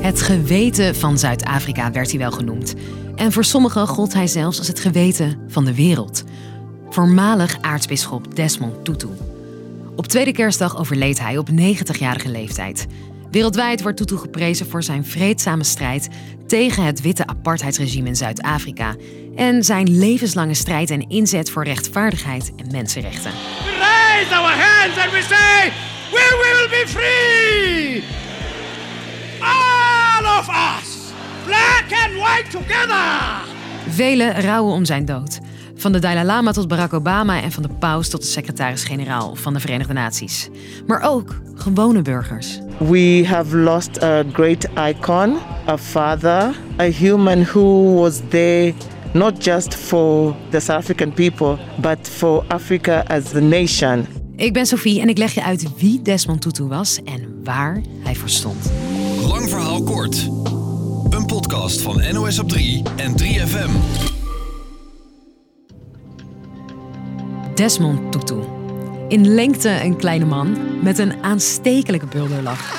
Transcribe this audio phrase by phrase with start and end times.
[0.00, 2.74] Het geweten van Zuid-Afrika werd hij wel genoemd.
[3.16, 6.24] En voor sommigen gold hij zelfs als het geweten van de wereld.
[6.90, 9.08] Voormalig aartsbisschop Desmond Tutu.
[9.96, 12.86] Op tweede kerstdag overleed hij op 90-jarige leeftijd.
[13.30, 16.08] Wereldwijd wordt Tutu geprezen voor zijn vreedzame strijd
[16.46, 18.94] tegen het witte apartheidsregime in Zuid-Afrika
[19.36, 23.30] en zijn levenslange strijd en inzet voor rechtvaardigheid en mensenrechten.
[23.30, 25.72] We raise our hands and we say,
[26.10, 28.19] we will be free!
[32.40, 33.48] White together!
[33.88, 35.38] Velen rouwen om zijn dood.
[35.74, 39.52] Van de Dalai Lama tot Barack Obama en van de paus tot de secretaris-generaal van
[39.52, 40.48] de Verenigde Naties.
[40.86, 42.58] Maar ook gewone burgers.
[42.78, 45.36] We have lost a great icon,
[45.68, 48.74] a father, a human who was there
[49.12, 54.06] not just for the South African people, but for Africa as the nation.
[54.36, 58.14] Ik ben Sophie en ik leg je uit wie Desmond Tutu was en waar hij
[58.14, 58.70] voor stond.
[59.28, 60.28] Lang verhaal kort.
[61.10, 63.70] Een podcast van NOS op 3 en 3FM.
[67.54, 68.40] Desmond Tutu.
[69.08, 72.72] In lengte een kleine man met een aanstekelijke bulderlach.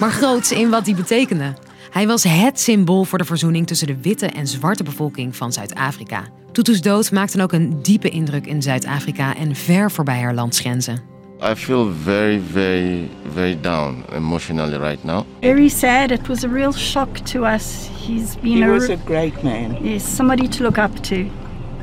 [0.00, 1.54] Maar groots in wat die betekende.
[1.90, 6.24] Hij was het symbool voor de verzoening tussen de witte en zwarte bevolking van Zuid-Afrika.
[6.52, 11.19] Tutu's dood maakte ook een diepe indruk in Zuid-Afrika en ver voorbij haar landsgrenzen.
[11.42, 15.24] I feel very, very, very down emotionally right now.
[15.40, 16.10] Very sad.
[16.10, 17.88] It was a real shock to us.
[18.06, 19.76] He's been He a, was a great man.
[19.82, 21.14] yes, somebody to look up to.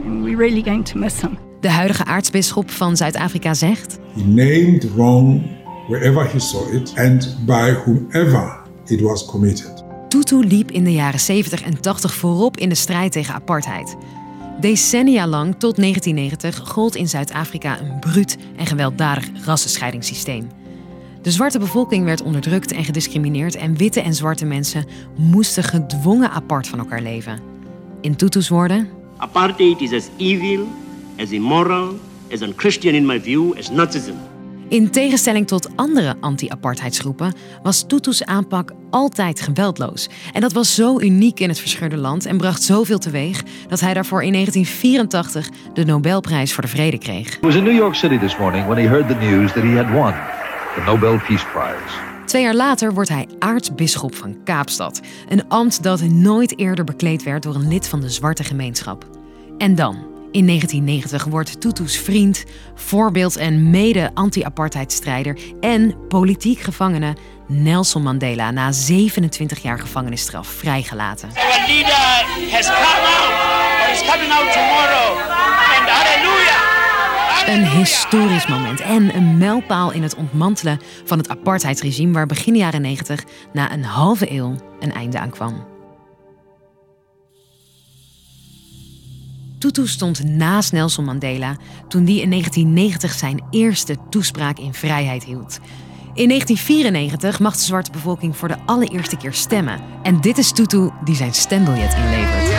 [0.04, 1.38] And we're really going to miss him.
[1.60, 5.42] De huidige aartsbisschop van Zuid-Afrika zegt: He named wrong
[5.88, 9.84] wherever he saw it and by whomever it was committed.
[10.08, 13.96] Tutu liep in de jaren 70 en 80 voorop in de strijd tegen apartheid.
[14.60, 20.50] Decennia lang, tot 1990, gold in Zuid-Afrika een bruut en gewelddadig rassenscheidingssysteem.
[21.22, 24.86] De zwarte bevolking werd onderdrukt en gediscrimineerd en witte en zwarte mensen
[25.16, 27.40] moesten gedwongen apart van elkaar leven.
[28.02, 30.68] In Tutu's woorden: Apartheid is as evil,
[31.18, 32.00] as immoral,
[32.32, 34.16] as unchristian in my view as Nazism.
[34.70, 37.34] In tegenstelling tot andere anti-apartheidsgroepen
[37.64, 40.10] was Tutu's aanpak altijd geweldloos.
[40.34, 43.94] En dat was zo uniek in het verscheurde land en bracht zoveel teweeg dat hij
[43.94, 47.38] daarvoor in 1984 de Nobelprijs voor de Vrede kreeg.
[47.42, 49.92] Was in New York City this morning when he heard the news that he had
[49.92, 50.14] won
[50.76, 52.06] the Nobel Peace Prize.
[52.26, 57.44] Twee jaar later wordt hij aartsbisschop van Kaapstad, een ambt dat nooit eerder bekleed werd
[57.44, 59.06] door een lid van de zwarte gemeenschap.
[59.58, 59.98] En dan,
[60.32, 62.44] in 1990 wordt Tutu's vriend,
[62.76, 67.16] voorbeeld en mede-anti-apartheidstrijder en politiek gevangene
[67.48, 71.30] Nelson Mandela na 27 jaar gevangenisstraf vrijgelaten.
[71.30, 73.32] Our leader has come out,
[73.82, 75.18] or is coming out tomorrow.
[75.80, 76.68] And hallelujah!
[77.48, 82.82] Een historisch moment en een mijlpaal in het ontmantelen van het apartheidsregime waar begin jaren
[82.82, 83.24] 90
[83.54, 85.77] na een halve eeuw een einde aan kwam.
[89.58, 91.56] Tutu stond naast Nelson Mandela
[91.88, 95.60] toen die in 1990 zijn eerste toespraak in vrijheid hield.
[96.14, 99.80] In 1994 mag de zwarte bevolking voor de allereerste keer stemmen.
[100.04, 102.56] En dit is Tutu die zijn stembiljet inlevert.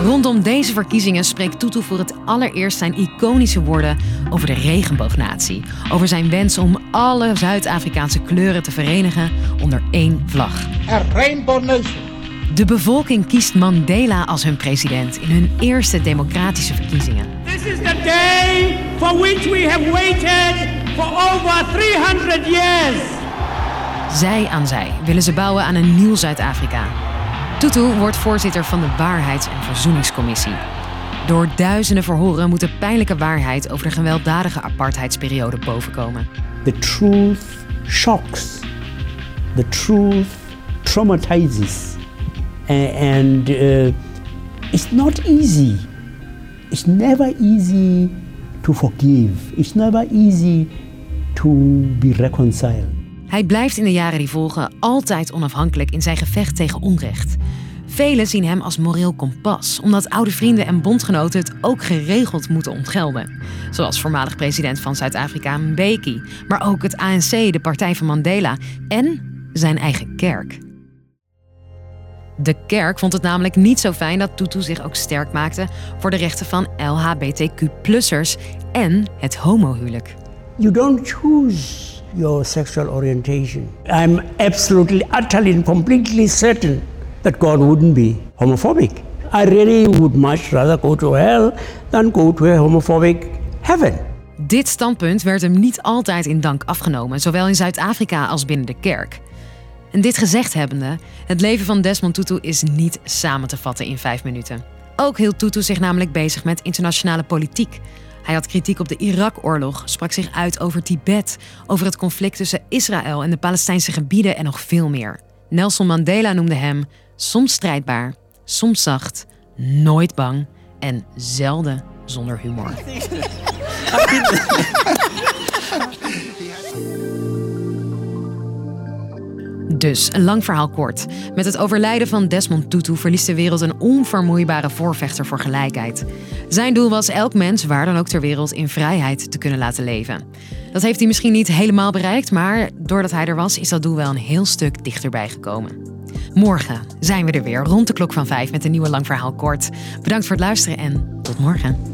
[0.00, 3.98] Rondom deze verkiezingen spreekt Tutu voor het allereerst zijn iconische woorden
[4.30, 5.62] over de regenboognatie.
[5.92, 9.30] Over zijn wens om alle Zuid-Afrikaanse kleuren te verenigen
[9.62, 10.66] onder één vlag.
[10.88, 12.11] A rainbow nation.
[12.54, 17.26] De bevolking kiest Mandela als hun president in hun eerste democratische verkiezingen.
[17.44, 22.96] This is the day for which we have waited for over 300 years.
[24.18, 26.84] Zij aan zij willen ze bouwen aan een nieuw Zuid-Afrika.
[27.58, 30.54] Tutu wordt voorzitter van de Waarheids- en Verzoeningscommissie.
[31.26, 36.28] Door duizenden verhoren moet de pijnlijke waarheid over de gewelddadige apartheidsperiode bovenkomen.
[36.64, 37.44] The truth
[37.86, 38.58] shocks.
[39.56, 40.28] The truth
[40.82, 42.00] traumatizes.
[42.68, 43.86] And uh,
[44.70, 45.74] it's not easy.
[46.70, 48.08] It's never easy
[48.60, 49.56] to forgive.
[49.56, 50.66] It's never easy
[51.34, 51.48] to
[51.98, 53.00] be reconciled.
[53.26, 57.36] Hij blijft in de jaren die volgen altijd onafhankelijk in zijn gevecht tegen onrecht.
[57.86, 62.72] Velen zien hem als moreel kompas, omdat oude vrienden en bondgenoten het ook geregeld moeten
[62.72, 63.40] ontgelden.
[63.70, 68.56] Zoals voormalig president van Zuid-Afrika Mbeki, maar ook het ANC, de partij van Mandela
[68.88, 69.20] en
[69.52, 70.58] zijn eigen kerk.
[72.42, 75.66] De kerk vond het namelijk niet zo fijn dat Tutu zich ook sterk maakte
[75.98, 78.36] voor de rechten van LHBTQ-plussers
[78.72, 80.14] en het homohuwelijk.
[80.56, 83.68] You don't choose your sexual orientation.
[83.86, 86.82] I'm absolutely, utterly, and completely certain
[87.20, 88.90] that God wouldn't be homophobic.
[89.34, 91.52] I really would much rather go to hell
[91.90, 93.26] than go to a homophobic
[93.60, 93.94] heaven.
[94.46, 98.74] Dit standpunt werd hem niet altijd in dank afgenomen, zowel in Zuid-Afrika als binnen de
[98.80, 99.20] kerk.
[99.92, 103.98] En dit gezegd hebbende, het leven van Desmond Tutu is niet samen te vatten in
[103.98, 104.64] vijf minuten.
[104.96, 107.80] Ook hield Tutu zich namelijk bezig met internationale politiek.
[108.22, 112.62] Hij had kritiek op de Irak-oorlog, sprak zich uit over Tibet, over het conflict tussen
[112.68, 115.20] Israël en de Palestijnse gebieden en nog veel meer.
[115.48, 116.84] Nelson Mandela noemde hem
[117.16, 120.46] soms strijdbaar, soms zacht, nooit bang
[120.78, 122.74] en zelden zonder humor.
[129.78, 131.06] Dus, een lang verhaal kort.
[131.34, 136.04] Met het overlijden van Desmond Tutu verliest de wereld een onvermoeibare voorvechter voor gelijkheid.
[136.48, 139.84] Zijn doel was elk mens, waar dan ook ter wereld, in vrijheid te kunnen laten
[139.84, 140.20] leven.
[140.72, 143.96] Dat heeft hij misschien niet helemaal bereikt, maar doordat hij er was, is dat doel
[143.96, 145.70] wel een heel stuk dichterbij gekomen.
[146.34, 149.32] Morgen zijn we er weer rond de klok van vijf met een nieuwe lang verhaal
[149.32, 149.70] kort.
[150.02, 151.91] Bedankt voor het luisteren en tot morgen.